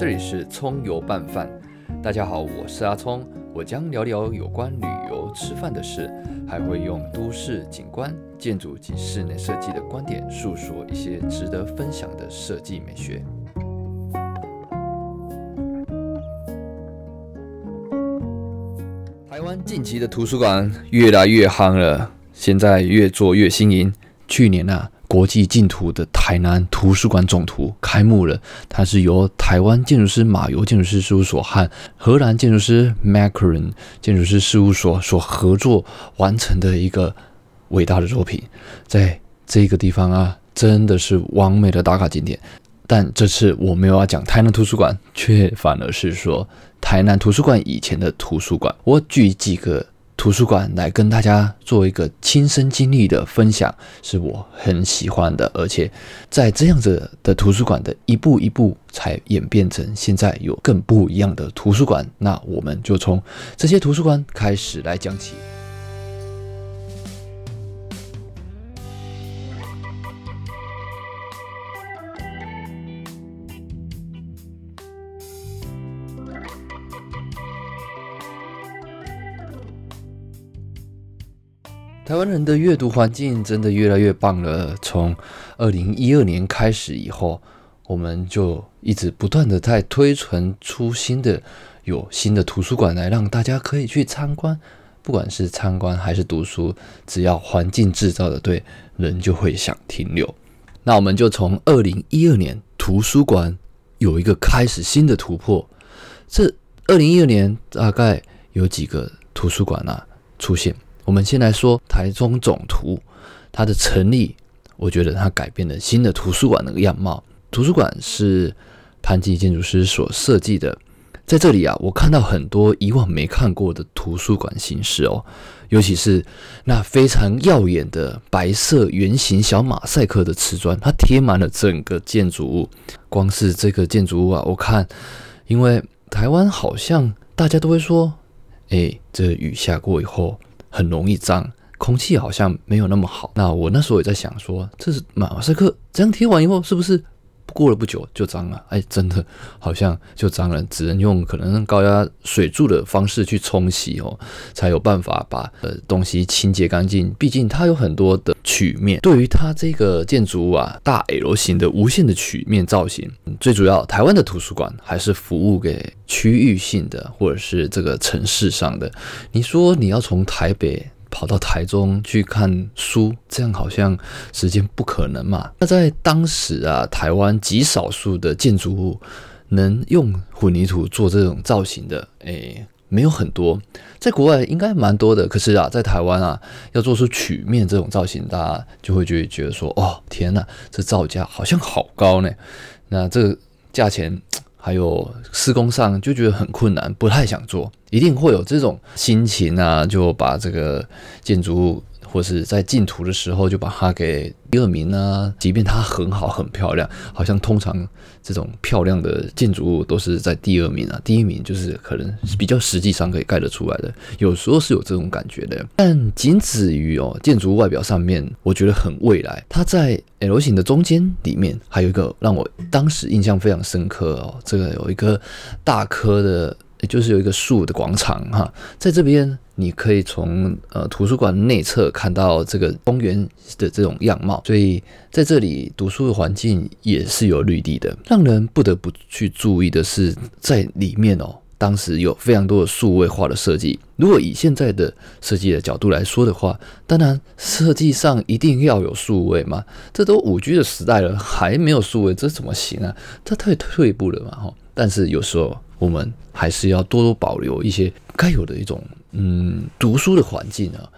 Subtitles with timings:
[0.00, 1.46] 这里是葱油拌饭。
[2.02, 6.10] 大家好，我是阿葱，我将聊聊有关旅游、吃饭的事，
[6.48, 13.22] 还会用都市景观、建筑及室内设计的观点，述说一些值得分享的设计美学。
[19.28, 23.92] 台湾近期的图书馆越来越夯了，现在越做越新颖。
[24.26, 24.90] 去年啊。
[25.10, 35.84] 国际净土的台南图书馆总图开幕了，它是由台湾建筑师马游建筑师事务所和荷兰建筑师 Macron 建筑师事务所所合作
[36.18, 37.12] 完成的一个
[37.70, 38.40] 伟大的作品。
[38.86, 42.38] 在这个地方啊，真的是完美的打卡景点。
[42.86, 46.48] 但这次我没有要讲台南图书馆，却反而是说
[46.80, 48.72] 台南图书馆以前的图书馆。
[48.84, 49.84] 我举几个。
[50.20, 55.90] 图书馆来跟大家做一个亲身经历的分享，是我很喜欢的，而且
[56.28, 62.06] 在这样子的图书馆的一步一步，才演变成现在有更不一样的图书馆。
[62.18, 63.22] 那我们就从
[63.56, 65.32] 这些图书馆开始来讲起。
[82.10, 84.74] 台湾人的阅读环境真的越来越棒了。
[84.82, 85.14] 从
[85.56, 87.40] 二零一二年开始以后，
[87.86, 91.40] 我们就一直不断的在推陈出新的，
[91.84, 94.58] 有新的图书馆来让大家可以去参观。
[95.02, 96.74] 不管是参观还是读书，
[97.06, 98.60] 只要环境制造的对，
[98.96, 100.34] 人就会想停留。
[100.82, 103.56] 那我们就从二零一二年图书馆
[103.98, 105.64] 有一个开始新的突破。
[106.26, 106.52] 这
[106.88, 108.20] 二零一二年大概
[108.54, 110.04] 有几个图书馆啊
[110.40, 110.74] 出现？
[111.10, 112.96] 我们先来说台中总图，
[113.50, 114.36] 它的成立，
[114.76, 117.20] 我觉得它改变了新的图书馆的样貌。
[117.50, 118.54] 图书馆是
[119.02, 120.78] 潘基建筑师所设计的，
[121.26, 125.24] 在这里啊，我看到很多以往没看过的图书馆形式哦，
[125.70, 126.24] 尤其是
[126.62, 132.70] 那非常耀眼的白色圆形小马赛克的瓷砖，它贴满了整个建筑物。
[133.08, 134.86] 光是这个建筑物啊，我看，
[135.48, 138.14] 因为台湾好像大家都会说，
[138.68, 140.38] 哎，这雨下过以后。
[140.70, 143.30] 很容易脏，空气好像没有那么好。
[143.34, 147.02] 那我那时候也在想说，这是马赛克这样贴完以后，是不是
[147.50, 148.64] 过了不久就脏了？
[148.68, 149.24] 哎，真的
[149.58, 154.18] 好像就脏了，只能用可能高压水柱的方式去冲洗哦，
[154.52, 157.14] 才有办法把呃东西清洁干净。
[157.18, 163.10] 毕竟它有很多的曲面，对于它这个建筑物啊，大 L 型的无限的曲面造型，
[163.40, 165.94] 最主要台湾的图书馆还是服务给。
[166.12, 168.90] 区域性的，或者是这个城市上的，
[169.30, 173.98] 你说你要从台北跑到台中去看书，这样好像
[174.32, 175.50] 时间不可能嘛？
[175.58, 179.00] 那在当时啊，台湾极少数的建筑物
[179.48, 183.60] 能用混凝土做这种造型的，诶，没有很多。
[183.98, 186.40] 在国外应该蛮多的，可是啊，在台湾啊，
[186.72, 192.30] 要做出曲面这种造型，大家就会觉得觉得说，哦，天哪，这造价好像好高呢。
[192.88, 193.38] 那这个
[193.72, 194.20] 价钱。
[194.60, 200.86] 还有施工上就觉得很困难，不太想做，一定会有这种心情啊，就把这个
[201.22, 201.82] 建筑物。
[202.10, 205.32] 或是在进图的时候就把它给第二名呢？
[205.38, 207.86] 即便它很好很漂亮，好像通常
[208.22, 215.64] 这种漂亮的建筑物都是在第二名啊，第一名就是可能比较实际上可以盖得出来的，有时候是有这种感觉的。
[215.76, 219.44] 但仅止于哦，建筑物外表上面，我觉得很未来。
[219.48, 225.20] 它在 L 型的中间里面还有一个让我当时印象非常深刻哦，这个有一个
[225.62, 226.56] 大颗的。
[226.80, 237.94] 也就是有一个树的广场哈，在这边你可以从呃图书馆内侧看到这个公园的这种样貌，所以在这里读书的环境也是有绿地的。
[238.06, 243.78] 让人不得不去注意的是，在里面哦，当时有非常多的数位化的设计。
[243.96, 249.62] 如果以现在的设计的角度来说的话，当然设计上一定要有数位嘛，
[249.92, 252.96] 这都五 G 的时代了，还没有数位，这怎么行啊？
[253.22, 254.54] 这太退步了嘛哈。
[254.72, 255.54] 但是有时候。
[255.80, 258.80] 我们还是要多多保留一些该有的一种
[259.10, 260.88] 嗯读书的环境啊，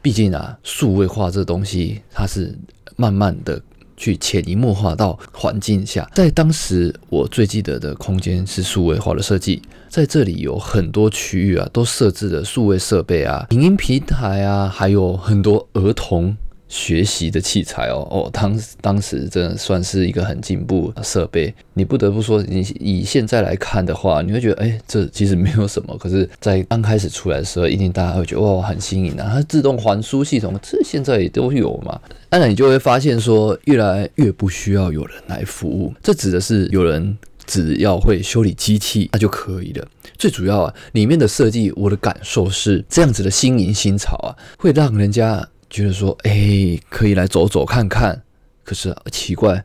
[0.00, 2.56] 毕竟啊数位化这东西它是
[2.96, 3.60] 慢慢的
[3.96, 9.60] 去潜移默化到环境下，在当时我最记得的空间是数位化的设计，
[9.90, 16.34] 在这里有很多区域啊都设置了数位设备啊、影音平台啊，还有很多儿童。
[16.70, 21.52] 学习的器材哦哦，当当时真的算是一个很进步设备。
[21.74, 25.98] 你不得不说，你以现在来看的话，你会觉得，哎，这其实没有什么。
[25.98, 29.28] 可是，在刚开始出来的时候，一定大家会觉得，哇，很新颖啊！
[29.34, 32.00] 它自动还书系统，这现在也都有嘛。
[32.28, 35.92] 当然，你就会发现说，越来越不需要有人来服务。
[36.00, 37.18] 这指的是有人。
[37.46, 39.84] 只要会修理机器那就可以了。
[40.16, 48.22] 最主要啊，里面的设计，我的感受是这样子的新颖新潮啊，会让人家觉得说，哎，可以来走走看看。
[48.64, 49.62] 可是奇怪，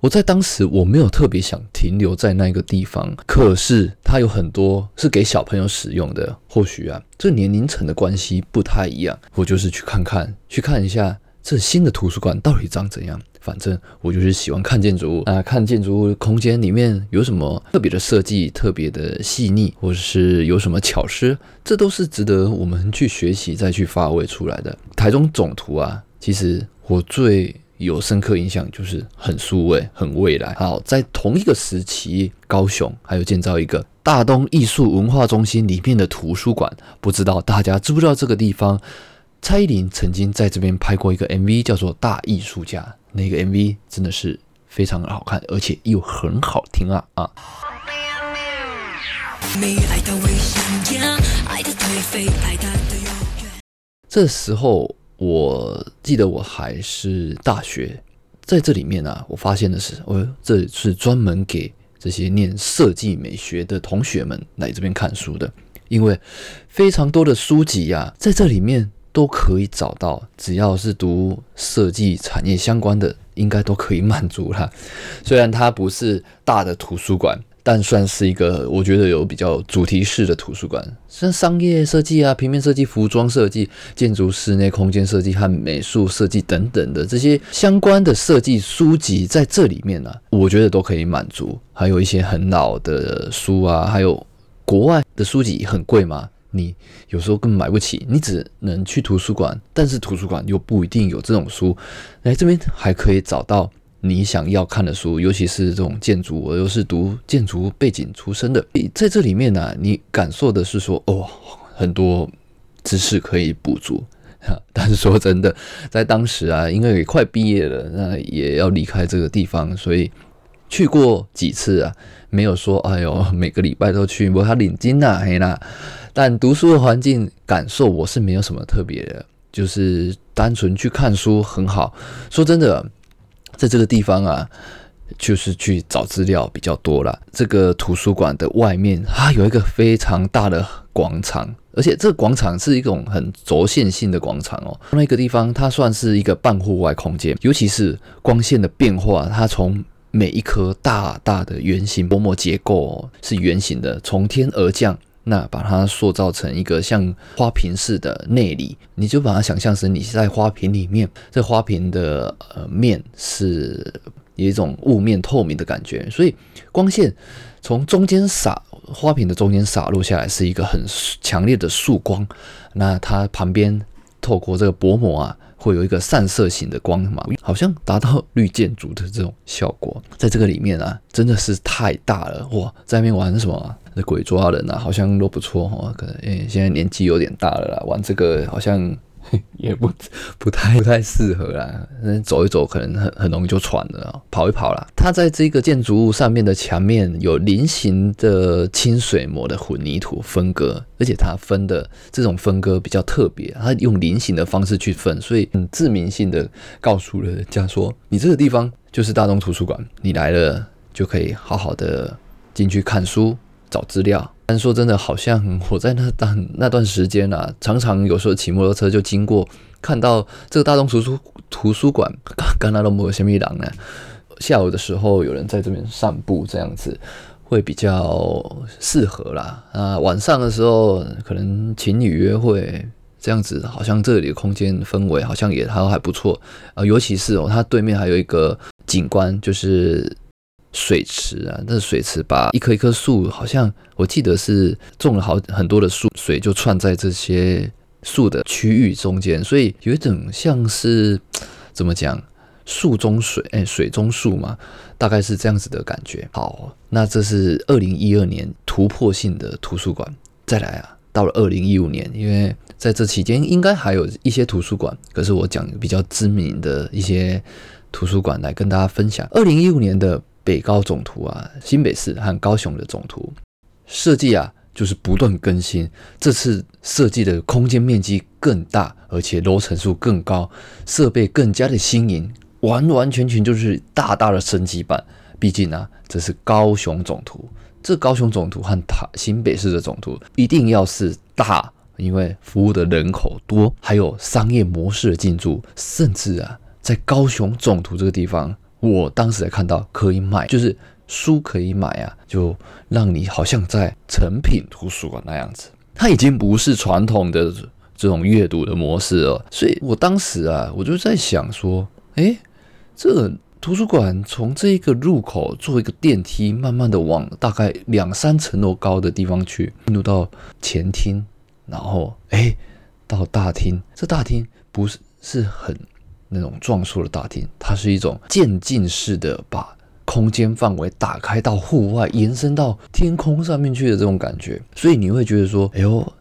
[0.00, 9.18] 我在当时我没有特别想停留在那个地方，可是它有很多是给小朋友使用的，或许啊，这年龄层的关系不太一样。
[9.34, 13.20] 我就是去看看，去看一下这新的图书馆到底长怎样。
[13.40, 24.78] 反正我就是喜欢看建筑物啊，看建筑物空间里面有什么特别的设计，特别的细腻，或者是有什么巧思，这都是值得我们去学习再去发挥出来的。
[24.94, 30.54] 台中总图啊，其实我最有深刻印象就是很数位、很未来。
[30.54, 38.80] 好，在同一个时期，高雄还有建造一个大东艺术文化中心里面的图书馆，不知道大家知不知道这个地方？
[39.44, 42.80] 蔡依林曾经在这边拍过一个 MV，叫做《大艺术家》。
[43.10, 47.28] 那个 MV 真的是非常好看，而且又很好听啊啊！
[54.08, 58.00] 这时候我记得我还是大学，
[58.44, 65.52] 在这里面啊，我发现的是，哦，这是专门给这些念设计美学的同学们来这边看书的，
[65.88, 66.18] 因为
[66.68, 68.92] 非常多的书籍呀，在这里面。
[69.12, 74.70] 都可以找到，只要是读设计产业相关的，应该都可以满足啦。
[75.22, 80.82] 虽然它不是大的图书馆，但算是一个我觉得有比较主题式的图书馆。
[81.08, 91.58] 像商业设计啊、平面设计、服装设计、建筑室内空间设计和美术设计等等的这些相关的设计书籍，在这里面呢，我觉得都可以满足。
[91.72, 94.26] 还有一些很老的书啊，还有
[94.64, 96.28] 国外的书籍很贵吗？
[96.52, 96.74] 你
[97.08, 101.76] 有时候根本买不起，你只能去图书馆，但是图书馆又不一定有这种书。
[102.22, 103.68] 来这边还可以找到
[104.00, 108.64] 你想要看的书，尤其是这种建筑，我又是读建筑背景出身的，
[108.94, 111.28] 在这里面呢，你感受的是说，哦，
[111.74, 112.30] 很多
[112.84, 114.04] 知识可以补足。
[114.72, 115.54] 但是说真的，
[115.88, 120.10] 在当时啊，因为快毕业了，那也要离开这个地方，所以
[120.68, 121.94] 去过几次啊，
[122.28, 125.56] 没有说，哎呦，每个礼拜都去，我他领金呐，嘿啦。
[126.12, 131.94] 但读书的环境感受我是没有什么特别的，就是单纯去看书很好。
[132.30, 132.84] 说真的，
[133.56, 134.48] 在这个地方啊，
[135.18, 137.18] 就是去找资料比较多了。
[137.32, 144.78] 这个图书馆的外面，它有一个非常大的广场，而且这个广场是一种很轴线性的广场哦。
[144.90, 154.98] 那个地方它算是一个半户外空间，尤其是光线的变化，它从每一颗大大的圆形薄膜结构是圆形的，从天而降。
[155.24, 163.92] 那把它塑造成一个像花瓶似的内里，你就把它想象成你在花瓶里面，这花瓶的呃面是
[164.36, 166.34] 有一种雾面透明的感觉，所以
[166.72, 167.14] 光线
[167.60, 170.82] 从中间洒花瓶的中间洒落下来，是一个很
[171.20, 172.26] 强烈的束光。
[172.72, 173.80] 那它旁边
[174.20, 180.02] 透过这个薄膜啊，会有一个散射型的光芒，好像达到绿建筑的这种效果。
[180.16, 182.74] 在这个里面啊，真的是太大了哇！
[182.84, 183.76] 在那边玩什么？
[183.94, 185.92] 那鬼抓人啊，好像都不错哈。
[185.96, 188.96] 可能诶，现在年纪有点大了啦，玩这个好像
[189.56, 189.90] 也不
[190.38, 191.86] 不太不太适合啦。
[192.02, 194.86] 嗯，走一走可能很很容易就喘了，跑一跑啦。
[194.96, 206.48] 它在这个建筑物上面的墙面有菱形的清水模的混凝土分割，而且它分的这种分割比较特别，它用菱形的方式去分，所以很致命性的
[206.80, 212.16] 告诉了人家说，你这个地方就是大众图书馆，你来了就可以好好的
[212.52, 213.36] 进去看书。
[213.72, 219.48] 找资料，但说真的，好像我在那段那段时间啊，常常有时候骑摩托车就经过，
[219.80, 223.66] 看到这个大众图书图书馆， 刚刚那都没有什么人呢。
[224.40, 227.00] 下午的时候有人在这边散步，这样子
[227.44, 228.44] 会比较
[228.78, 229.64] 适合啦。
[229.72, 232.86] 啊，晚上的时候可能情侣约会
[233.18, 236.38] 这样子，好像这里的空间氛围好像也还还不错
[236.74, 236.84] 啊。
[236.84, 240.14] 尤其是哦，它对面还有一个景观，就是。
[240.72, 247.70] 水池啊，那水池把一棵一棵树，好像我记得是种了好很多的树，水就串在这些
[248.02, 251.20] 树的区域中间，所以有一种像是
[251.74, 252.20] 怎么讲，
[252.64, 254.56] 树中水，哎，水中树嘛，
[254.96, 256.26] 大概是这样子的感觉。
[256.32, 267.42] 好，那这是二零一二年突破性的图书馆，再来啊，到了二零一五年，因为在这期间应该还有一些图书馆，可是我讲比较知名的一些
[267.92, 269.28] 图书馆来跟大家分享。
[269.32, 270.22] 二零一五年的。
[270.44, 273.32] 北高总图啊，新北市和高雄的总图
[273.86, 275.88] 设计啊，就是不断更新。
[276.18, 280.50] 这次设计的空间面积更大，而且楼层数更高，
[280.86, 285.02] 设备更加的新颖，完完全全就是大大的升级版，
[285.38, 287.48] 毕竟啊，这是高雄总图，
[287.82, 302.54] 这高雄总图和台新北市的总图一定要是大，因为服务的人口多，还有商业模式的进驻，甚至啊，在高雄总图这个地方，我当时还看到可以买，就是书可以买啊，就
[302.90, 307.50] 让你好像在成品图书馆那样子，它已经不是传统的。
[307.94, 311.86] 这种阅读的模式了，所以我当时啊，我就在想说，
[312.16, 312.36] 诶，
[312.96, 320.28] 这个图书馆从这一个入口做一个电梯，慢慢的往大概两三层楼高的地方去，进入到
[320.60, 321.24] 前厅，
[321.64, 322.56] 然后诶，
[323.06, 323.80] 到大厅。
[323.94, 325.78] 这大厅不是是很
[326.32, 334.60] 那种壮硕的大厅，它是一种渐进式的，把空间范围打开到户外，延伸到天空上面去的这种感觉。
[334.74, 336.12] 所以你会觉得说，哎呦。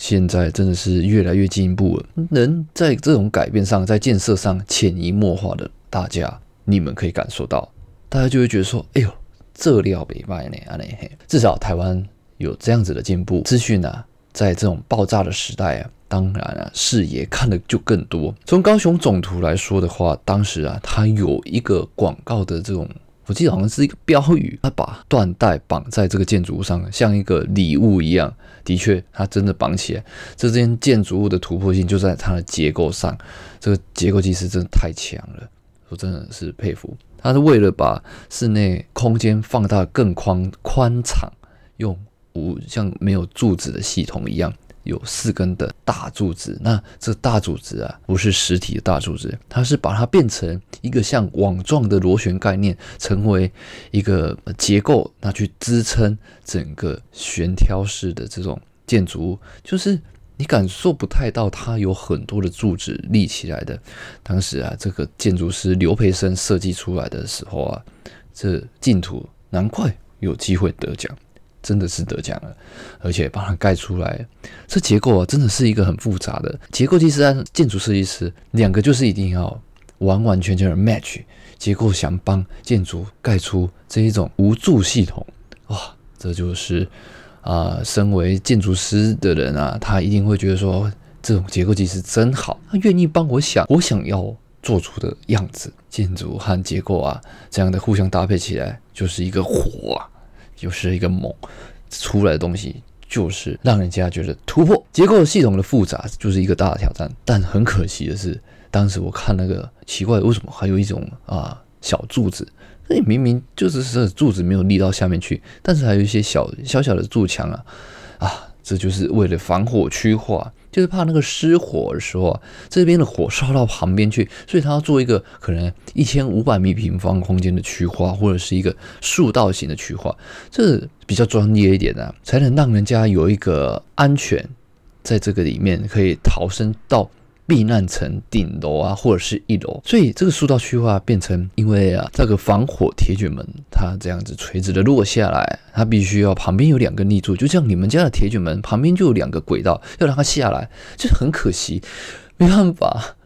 [0.00, 7.68] 现在真的是越来越进步了，能在这种改变上，在建设上潜移默化的，大家你们可以感受到，
[8.08, 9.10] 大家就会觉得说，哎呦，
[9.52, 12.00] 这料北卖呢，啊嘞嘿，至少台湾
[12.36, 18.34] 有这样子的进步，资讯啊，在这种爆炸的时代啊，当然啊，视野看的就更多。
[18.44, 22.88] 从高雄总图来说的话，当时啊，它有一个广告的这种。
[23.26, 28.34] 我记得好像是一个标语，它把缎带绑在这个建筑物上，像一个礼物一样。
[28.64, 30.04] 的确，它真的绑起来。
[30.34, 33.14] 这间建筑物的突破性就在它的结构上，
[33.60, 35.46] 这个结构技师真的太强了，
[35.90, 36.96] 我真的是佩服。
[37.18, 41.30] 它是为了把室内空间放大更宽宽敞，
[41.76, 41.94] 用
[42.32, 44.50] 无像没有柱子的系统一样。
[44.88, 53.52] 有四根的大柱子，那这大柱子啊，不是实体的大柱子，它是把它变成一个像网状的螺旋概念，成为
[53.90, 60.00] 一个结构，那去支撑整个悬挑式的这种建筑物，就是
[60.38, 63.78] 你感受不太到它有很多的柱子立起来的。
[64.22, 67.84] 当时啊，这个建筑师刘培生设计出来的时候啊，
[68.32, 71.14] 这净土难怪有机会得奖。
[71.62, 72.56] 真的是得奖了，
[73.00, 74.26] 而且把它盖出来，
[74.66, 76.98] 这结构啊，真的是一个很复杂的结构。
[76.98, 79.60] 技师和建筑设计师两个就是一定要
[79.98, 81.20] 完完全全的 match
[81.58, 85.26] 结构，想帮建筑盖出这一种无柱系统，
[85.66, 85.78] 哇，
[86.18, 86.88] 这就是
[87.42, 95.72] 啊，身为建筑师的人啊，他一定会觉得说，这种结构技师真好，他愿意帮我想我想要做出的样子。
[95.88, 97.18] 建筑和结构啊，
[97.50, 100.06] 这样的互相搭配起来，就是一个火啊。
[100.58, 101.32] 就是一个猛
[101.88, 107.10] 出来的东西，就是让人家觉得突破结构系统的复杂，就是一个大的挑战。
[107.24, 108.38] 但很可惜的是，
[108.70, 112.46] 当时我看那个奇怪，为什么还有一种啊小柱子？
[112.88, 117.64] 那明明就是是柱子没有立到下面去，但是还有一些小小小的柱墙啊
[118.18, 120.52] 啊，这就是为了防火区化。
[120.70, 130.14] 就是怕那个失火的时候，这边的火烧到旁边去，所以他要做一个可能一千五百米平方空间的区化，或者是一个竖道型的区化，
[130.50, 134.46] 这比较专业一点的，才能让人家有一个安全，
[135.02, 137.10] 在这个里面可以逃生到。
[137.48, 151.82] 避难层顶楼啊，或者是一楼，所以这个塑道区化变成，因为啊，这个防火铁卷门它这样子垂直的落下来，它必须要旁边有两根立柱，就像你们家的铁卷门旁边就有两个轨道，要让它下来，就是很可惜，
[152.36, 153.16] 没办法，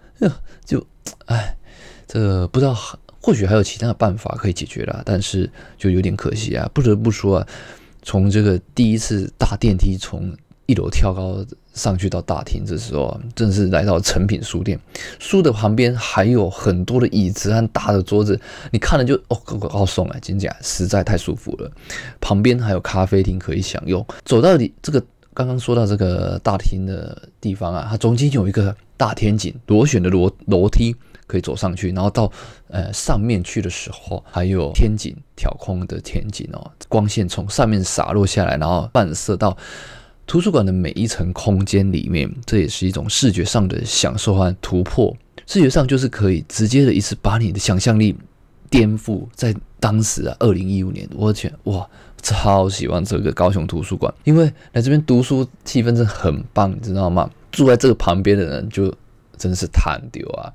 [0.64, 0.86] 就
[1.26, 1.56] 哎，
[2.06, 2.72] 这不知道，
[3.20, 7.48] 或许还有其他的办法可以解决了，但是就有点可惜啊，不得不说啊，
[8.04, 10.32] 从这个第一次大电梯从。
[10.72, 14.78] 一楼跳高上去到大厅，这时候正是来到成品书店。
[15.18, 19.36] 书的旁边还有很多的椅子和大的桌子，你看了就哦，
[19.68, 20.18] 好爽啊！
[20.22, 21.70] 真假实在太舒服了。
[22.20, 24.04] 旁边还有咖啡厅可以享用。
[24.24, 25.02] 走到底这个
[25.34, 32.32] 刚刚说到这个大厅的地方啊，它中间有一个大天井，螺旋的楼楼梯可以走上去，然后到
[32.68, 39.54] 呃上面去的时候，还有天井挑空的天井哦，光线从上面洒落下来，然后反射到。
[40.26, 45.14] 图书馆的每一层空间里面，这也是一种视觉上的享受和突破。
[45.46, 48.16] 视觉上就是可以直接的一次把你的想象力
[48.70, 49.26] 颠覆。
[49.34, 51.86] 在当时啊，二零一五年，我天哇，
[52.22, 57.28] 超喜欢这个高雄图书馆，因为来这边读书气氛真的很棒，你知道吗？
[57.50, 58.94] 住在这个旁边的人就
[59.36, 60.50] 真是贪丢啊！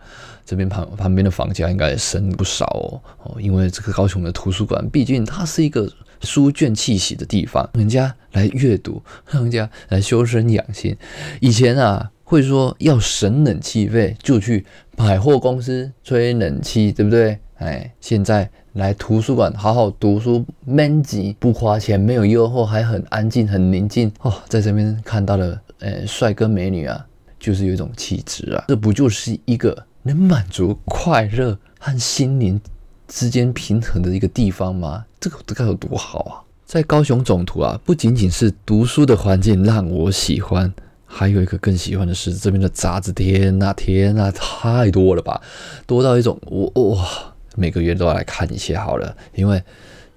[0.45, 5.87] 这边旁旁边的房价应该也升不少哦哦，因为这个高雄的图书馆，毕竟它是一个。
[6.21, 10.95] 书卷气息的地方，人家来阅读， 人家来修身养性。
[11.39, 17.39] 以前啊，会说要省冷气费，就去百货公司吹冷气，对不对？
[17.55, 24.31] 哎，现在来图书馆好好读书，闷级不花钱，没有诱惑，还很安静，很宁静哦。
[24.47, 27.03] 在这边看到了，呃，帅哥美女啊，
[27.39, 28.65] 就是有一种气质啊。
[28.67, 32.61] 这不就是一个能满足快乐和心灵
[33.07, 35.05] 之间平衡的一个地方吗？
[35.19, 36.33] 这个该有多好啊！
[36.65, 40.71] 在高雄总图啊，不仅仅是读书的环境让我喜欢，
[41.05, 43.11] 还有一个更喜欢的是这边的杂志。
[43.13, 45.41] 天呐，天呐，太多了吧，
[45.85, 47.07] 多到一种我哇，
[47.55, 49.63] 每个月都要来看一些好了，因为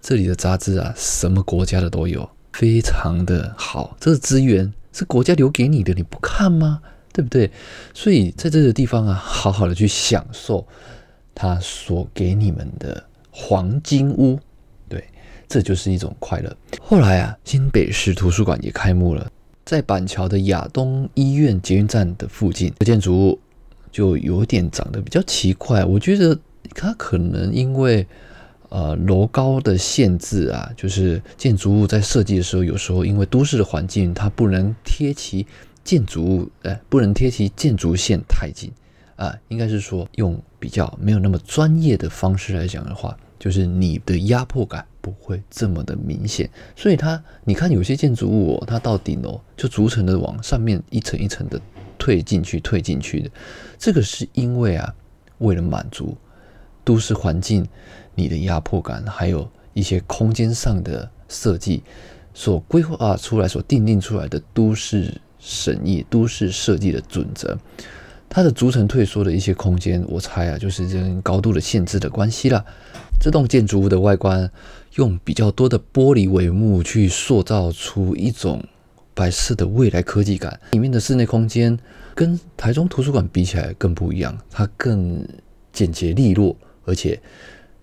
[0.02, 3.96] 这里的杂志啊，什么国家的都有，非常的好。
[4.00, 6.82] 这个资源是国家留给你的，你不看吗？
[7.12, 7.50] 对不对？
[7.94, 10.66] 所以在这个地方啊，好好的去享受
[11.40, 14.38] 他所给你们的黄金屋。
[14.90, 15.02] 对
[15.48, 16.54] 这就是一种快乐。
[16.82, 19.26] 后来啊，新北市图书馆也开幕了，
[19.64, 23.40] 在板桥的亚东医院捷运站的附近，这建筑物
[23.90, 25.82] 就有点长得比较奇怪。
[25.82, 26.38] 我觉得
[26.74, 28.06] 它可能因为
[28.68, 35.46] 呃楼高的限制啊，就是建筑物在设计的时候，有时候因为都市的环境，它不能贴其
[35.82, 38.70] 建筑物，哎，不能贴其建筑线太近
[39.24, 39.38] 啊。
[39.48, 44.84] 应该是说用比较没有那么专业的方式来讲的话，就是你的压迫感。
[45.02, 51.58] 不会这么的明显，所以它，你看有些建筑物哦，它到顶楼就逐层的往上面一层一层的
[51.96, 53.30] 退进去，退进去的，
[53.78, 54.94] 这个是因为啊，
[55.38, 56.14] 为了满足
[56.84, 57.66] 都市环境
[58.14, 61.82] 你的压迫感，还有一些空间上的设计
[62.34, 67.56] 所规划出来、所定定出来的都市审议、都市设计的准则，
[68.30, 72.64] 它的逐层退缩的一些空间，我猜啊，就是这高度的限制的关系了。
[73.20, 74.50] 这栋建筑物的外观。
[74.96, 78.60] 用比较多的玻璃帷幕去塑造出一种
[79.14, 81.78] 白色的未来科技感，里面的室内空间
[82.12, 85.24] 跟台中图书馆比起来更不一样，它更
[85.72, 87.18] 简洁利落，而且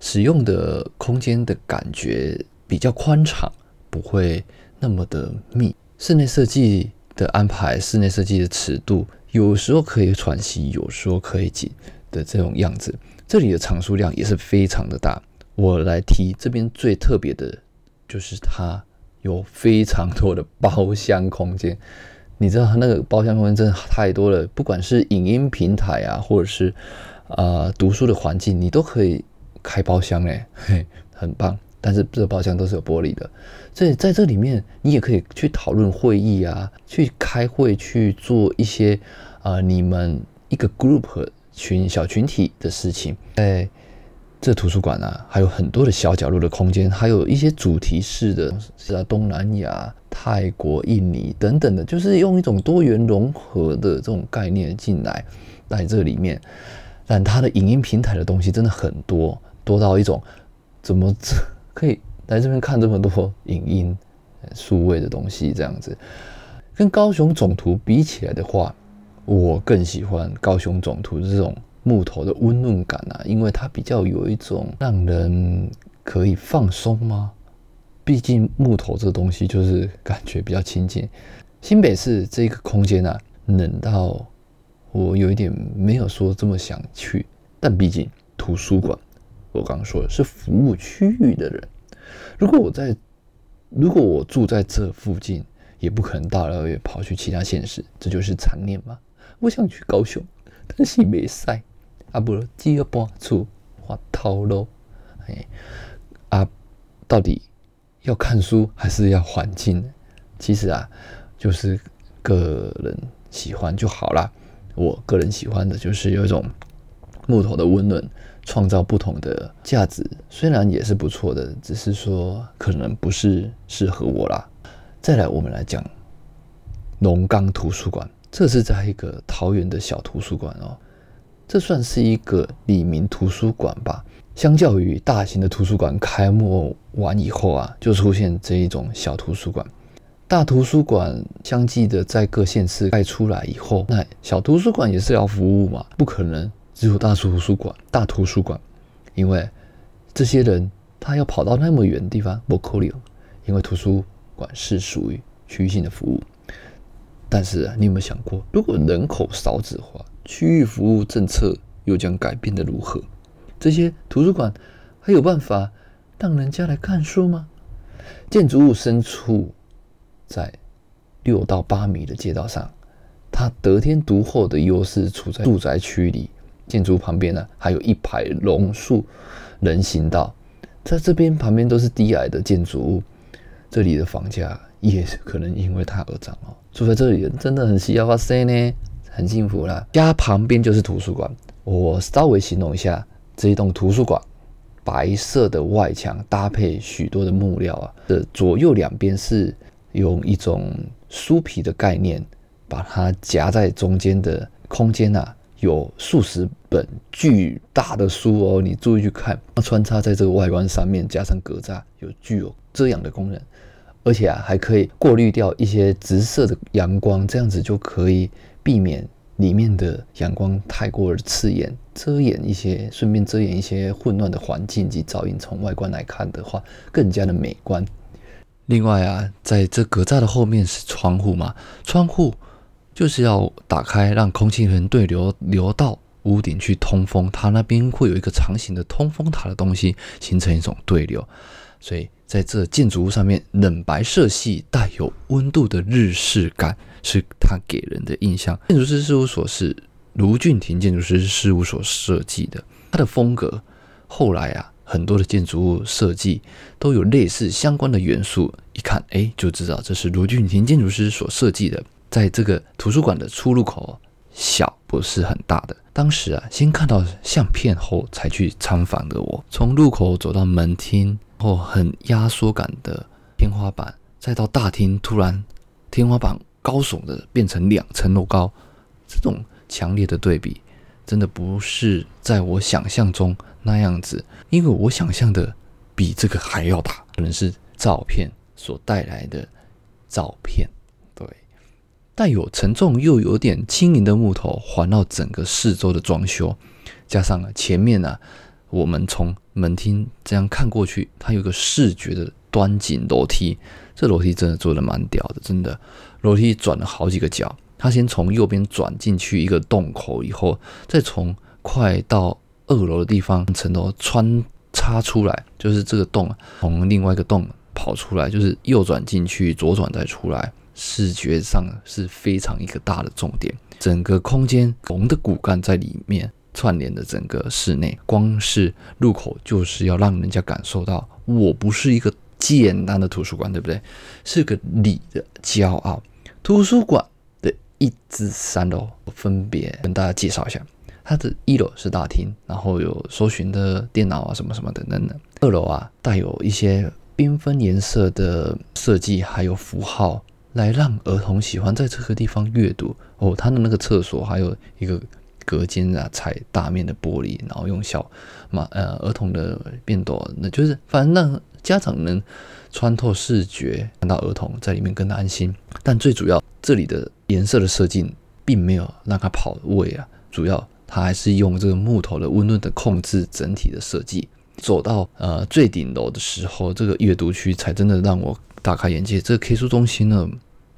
[0.02, 2.38] 使用的空间的感觉
[2.68, 3.50] 比较宽敞，
[3.90, 4.44] 不会
[4.82, 5.74] 那么的密。
[5.98, 11.70] 室内设计的安排，室内设计的尺度，有时候可以喘息，有时候可以紧
[12.12, 12.98] 的这种样子。
[13.28, 15.22] 这里的藏书量也是非常的大。
[15.56, 17.58] 我来提这边最特别的，
[18.08, 18.84] 就是它
[19.22, 21.78] 有非常多的包厢空间。
[22.38, 26.74] 你知道它那个包厢空间真的太多了，不管是影音平台啊，或者是
[27.28, 29.26] 啊读书的环境，你都可以
[29.64, 31.58] 开包厢嘞，嘿，很棒。
[31.80, 33.30] 但是这包厢都是有玻璃的，
[33.74, 39.00] 所以在这里面你也可以去讨论会议啊，去开会，去做一些
[39.42, 43.70] 啊你们一个 group 群小群体的事情，哎。
[44.40, 55.26] 这图书馆啊，还有很多的小角落的空间，还有一些主题式的，是啊，东南亚、泰国、印尼等等的，就是用一种多元融合的这种概念进来
[55.68, 56.40] 在这里面。
[57.08, 60.22] 但它的影音平台的东西真的很多，多到一种
[60.84, 61.36] 怎么这
[61.78, 63.98] 可以来这边看这么多影音
[64.56, 65.96] 数位的东西这样子？
[66.74, 68.74] 跟高雄总图比起来的话，
[69.26, 71.56] 我更喜欢高雄总图这种。
[71.84, 75.72] 木头的温润感啊，因为它比较有一种让人
[76.04, 77.32] 可以放松吗？
[78.04, 81.08] 毕竟木头这东西就是感觉比较亲近。
[81.62, 84.26] 新北市这个空间啊，冷到
[84.92, 87.26] 我有一点没有说这么想去。
[87.58, 89.00] 但毕竟图书馆，
[89.58, 91.68] 我刚刚说的是服务区域的人。
[92.38, 92.96] 如果我在，
[93.70, 95.44] 如果我住在这附近，
[95.80, 99.00] 也不可能大老远跑去其他县市，这就是残念吗？
[99.40, 100.24] 我想去高雄，
[100.68, 101.62] 但是没赛。
[102.12, 103.46] 啊，不，只要搬出
[103.86, 104.68] 发头咯。
[105.28, 105.46] 哎，
[106.30, 106.48] 啊，
[107.08, 107.42] 到底
[108.04, 109.84] 要看书还是要环境？
[110.40, 110.90] 其实啊，
[111.38, 111.80] 就是
[112.22, 112.98] 个人
[113.30, 114.32] 喜欢就好啦。
[114.76, 116.46] 我个人喜欢的就是有一种
[117.28, 118.04] 木头的温暖，
[118.44, 124.50] 创造不同的价值，虽然也是不错的，只是说可能不是适合我啦。
[125.02, 125.84] 再来，我们来讲
[127.00, 130.76] 龙岗图书馆，这是在一个桃园的小图书馆哦。
[131.48, 134.04] 这算是一个李明图书馆吧。
[134.36, 139.66] 相较于大型的图书馆开幕完以后啊，就出现这一种小图书馆。
[140.28, 147.76] 大图书馆相继的在各县市盖出来以后，那小图书馆也是要服务嘛，不可能只有大图书馆。
[147.90, 148.60] 大图书馆，
[149.16, 149.50] 因为
[150.14, 152.88] 这些人他要跑到那么远的地方，不可能。
[153.48, 156.22] 因为图书馆是属于区域性的服务。
[157.28, 160.06] 但是你有没有想过，如果人口少子化？
[160.24, 163.02] 区域服务政策又将改变的如何？
[163.60, 164.54] 这些图书馆
[165.00, 165.72] 还有办法
[166.20, 167.48] 让人家来看书吗？
[168.30, 169.52] 建筑物深处
[170.28, 170.54] 在
[171.24, 172.72] 六到八米的街道上，
[173.32, 176.30] 它得天独厚的优势处在住宅区里。
[176.68, 179.06] 建筑旁边呢，还有一排榕树
[179.60, 180.34] 人行道，
[180.84, 183.04] 在这边旁边都是低矮的建筑物，
[183.70, 186.54] 这里的房价也可能因为它而涨哦。
[186.72, 188.74] 住在这里人真的很需要哇塞呢。
[189.10, 191.28] 很幸福啦，家旁边就是图书馆。
[191.64, 193.04] 我稍微形容一下
[193.36, 194.22] 这一栋图书馆
[194.84, 199.52] 白色的外墙搭配许多的木料啊，的左右两边是
[199.94, 200.72] 用一种
[201.10, 202.24] 书皮的概念
[202.68, 213.42] 把它夹在中间的空间啊，有数十本巨大的书哦，你注意去看，它穿插在这个外观上面，加上格栅，有具有遮阳的功能，
[214.04, 218.30] 而且啊还可以过滤掉一些直射的阳光，这样子就可以
[218.64, 219.08] 避免。
[219.38, 225.36] 里面的阳光太过刺眼，遮掩一些，顺便遮掩一些混乱的环境及噪音。
[225.38, 226.60] 从外观来看的话，
[226.92, 227.86] 更加的美观。
[228.66, 232.34] 另外啊，在这格栅的后面是窗户嘛，窗户
[232.98, 237.30] 就是要打开，让空气能对流流到屋顶去通风。
[237.32, 241.24] 它那边会有一个长形的通风塔的东西，形成一种对流。
[241.80, 246.76] 所以在这建筑物上面，冷白色系带有温度的日式感。
[247.04, 248.60] 是他给人的印象。
[248.68, 249.74] 建筑师事务所是
[250.14, 253.62] 卢俊廷建筑师事务所设计的，他的风格
[254.08, 256.42] 后来啊，很多的建筑物设计
[256.78, 261.82] 都有类似相关的元素，一看哎就知道这是卢俊廷建筑师所设计的。
[262.10, 264.00] 在这个图书馆的出入口
[264.32, 273.06] 小不是很大的，当时啊先看到相片后才去参访的我，从入口走到门厅后很压缩感的
[273.38, 275.44] 天花板，再到大厅，突然
[275.90, 276.38] 天花板。
[276.60, 278.52] 高耸的变成两层楼高，
[279.08, 280.60] 这种强烈的对比，
[281.06, 284.22] 真的不是在我想象中那样子。
[284.50, 285.56] 因为我想象的
[285.96, 289.48] 比这个还要大，可能是照片所带来的
[290.10, 290.68] 照片。
[292.18, 296.58] 带有沉重又有点轻盈的木头环绕整个四周的装修，
[297.06, 298.18] 加上啊前面呢，
[298.72, 303.56] 我们从门厅这样看过去，它有个视觉的端景楼梯。
[303.96, 305.80] 这楼梯真的做的蛮屌的，真的。
[306.22, 323.54] 楼梯转了好几个角，他先从右边转进去一个洞口，以后再从快到二楼的地方层楼穿插出来，就是这个洞从另外一个洞跑出来，就是右转进去，左转再出来，视觉上是非常一个大的重点。
[323.78, 332.14] 整个空间龙的骨干在里面串联的整个室内，光是入口就是要让人家感受到，我不是一个。
[332.40, 333.82] 简单的图书馆，对不对？
[334.24, 336.02] 是个礼的骄傲。
[336.44, 337.04] 图书馆
[337.42, 340.62] 的一至三楼，分别跟大家介绍一下。
[341.04, 345.20] 它的一楼是大厅，然后有搜寻的电脑啊，什么什么等等的。
[345.42, 350.24] 二楼啊，带有一些缤纷颜色的设计，还有符号，
[350.58, 352.94] 来让儿童喜欢在这个地方阅读。
[353.20, 355.02] 哦，它的那个厕所还有一个
[355.46, 358.12] 隔间啊，踩大面的玻璃，然后用小
[358.50, 361.42] 嘛呃儿童的便斗，那就是反正让。
[361.64, 362.22] 家长能
[362.72, 368.10] 穿透视觉看到儿童在里面更安心，但最主要这里的颜色的设计
[368.46, 374.30] 并没有让他跑位啊，主要他还是用这个木头的温润的控制整体的设计。
[374.56, 379.20] 走到呃最顶楼的时候，这个阅读区才真的让我大开眼界。
[379.20, 380.26] 这个 K 书中心呢，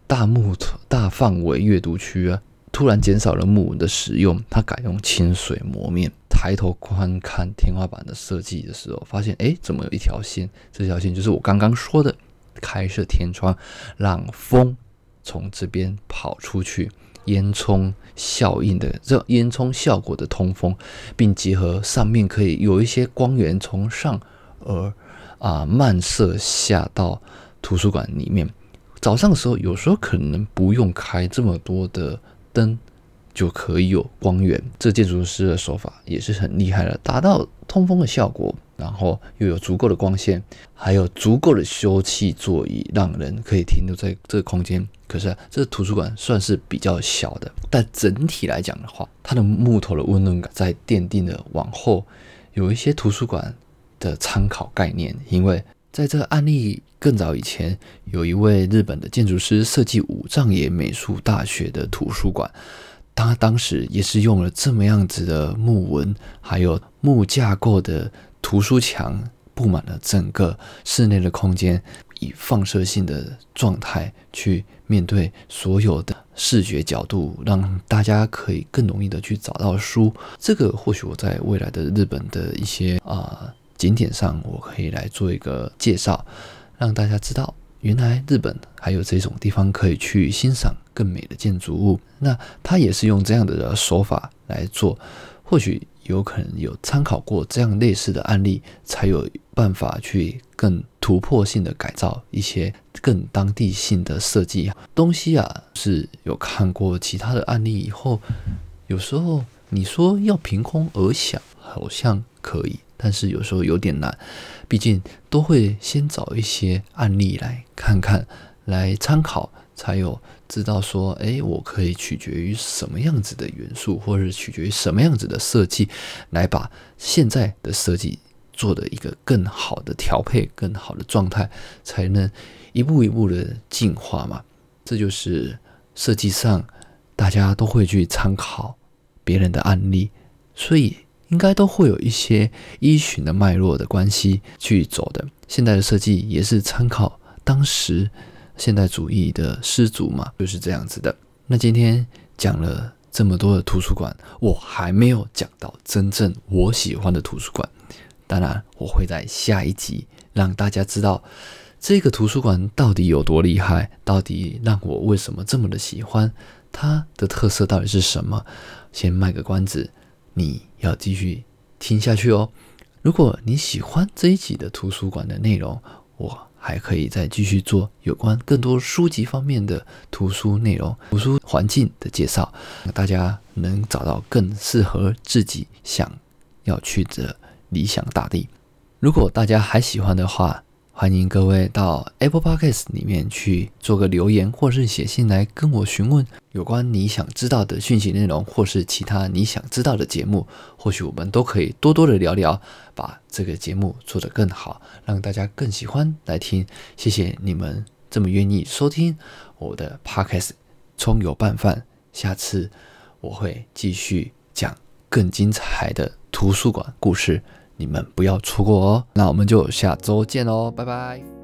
[0.09, 2.41] 大木头大范围阅读区啊。
[2.71, 6.11] 突然减少了木纹的使用，它改用清水磨面。
[6.27, 10.49] 抬头观看天花板的设计的时候，发现哎，怎么有一条线？
[10.71, 12.15] 这条线就是我刚刚说的
[12.59, 13.55] 开设天窗，
[13.97, 14.75] 让风
[15.21, 16.89] 从这边跑出去，
[17.25, 20.75] 烟囱效应的这烟囱效果的通风，
[21.15, 24.19] 并结合上面可以有一些光源从上
[24.65, 24.91] 而
[25.37, 27.21] 啊漫射下到
[27.61, 28.49] 图书馆里面。
[28.99, 32.19] 早上的时候，有时候可能不用开这么多的。
[32.51, 32.77] 灯
[33.31, 44.85] 就可以有光源，这建筑师的手法也是很厉害的，达到通风的效果，然后又有足够的光线，还有足够的休憩座椅，让人可以停留在这个空间。
[45.07, 52.03] 可是这图书馆算是比较小的，但整体来讲的话，它的木头的温润感在奠定了往后
[52.55, 53.55] 有一些图书馆
[53.99, 56.81] 的参考概念，因为在这个案例。
[56.99, 57.79] 更早以前，
[58.11, 62.51] 有一位日本的建筑师设计五藏野美术大学的图书馆，
[63.15, 71.81] 他当时也是用了这么样子的木纹，还有木架构的图书墙，布满了整个室内的空间，
[72.19, 80.13] 以放射性的状态去面对所有的视觉角度，让大家可以更容易的去找到书。
[80.37, 86.25] 这个或许我在未来的日本的一些啊景点上，我可以来做一个介绍。
[86.79, 91.99] 让大家知道，原来日本还有这种地方可以去欣赏更美的建筑物。
[92.17, 94.97] 那他也是用这样的手法来做，
[95.43, 105.63] 或许有可能有参考过这样类似的案例，才有办法去更突破性的改造一些更当地性的设计东西啊。
[105.75, 108.19] 是有看过其他的案例以后，
[108.87, 112.79] 有时候你说要凭空而想，好像可以。
[113.01, 114.15] 但是有时候有点难，
[114.67, 118.27] 毕竟都会先找一些案例来看看，
[118.65, 125.87] 来参考，才有知道说，诶，我可以取决于什么样子的元素，或者取决于什么样子的设计，
[126.31, 128.19] 来把现在的设计
[128.51, 131.49] 做的一个更好的调配、更好的状态，
[131.85, 132.29] 才能
[132.73, 134.43] 一步一步的进化嘛。
[134.83, 135.57] 这就是
[135.95, 136.67] 设计上
[137.15, 138.75] 大家都会去参考
[139.23, 140.11] 别人的案例，
[140.53, 140.97] 所以。
[141.29, 145.25] 应该都会有一些依循的脉络的关系去走的。
[145.47, 148.09] 现代的设计也是参考当时
[148.57, 151.15] 现代主义的师祖嘛，就是这样子的。
[151.47, 152.05] 那今天
[152.37, 157.67] 讲了这么多的图书馆，我还没有讲到真正我喜欢的图书馆。
[158.27, 161.23] 当然，我会在下一集让大家知道
[161.79, 166.31] 这个图书馆到底有多厉害，到底让我为什么这么的喜欢，
[166.71, 168.45] 它的特色到底是什么。
[168.91, 169.91] 先卖个关子。
[170.35, 171.43] 你要继续
[171.79, 172.49] 听下去哦。
[173.01, 175.81] 如果你喜欢这一集的图书馆的内容，
[176.17, 182.53] 我还可以再继续做有关更多书籍方面的图书内容、图书环境的介绍，
[182.93, 186.11] 大家能找到更适合自己想
[186.65, 187.35] 要去的
[187.69, 188.49] 理想大地。
[188.99, 190.61] 如果大家还喜欢的话，
[191.01, 202.61] 欢迎各位到 Apple Podcast 里面去做个留言，或是写信来跟我询问有关你想知道的讯息内容，或是其他你想知道的节目，或许我们都可以多多的聊聊，
[202.93, 206.67] 把这个节目做得更好，让大家更喜欢来听。
[206.97, 209.17] 谢谢你们这么愿意收听
[209.57, 210.49] 我的 Podcast，
[210.97, 211.85] 葱油拌饭。
[212.11, 212.69] 下次
[213.21, 214.75] 我会继续讲
[215.07, 217.41] 更精彩的图书馆故事。
[217.79, 221.38] 你们不要错过哦，那我们就下周见喽，拜拜。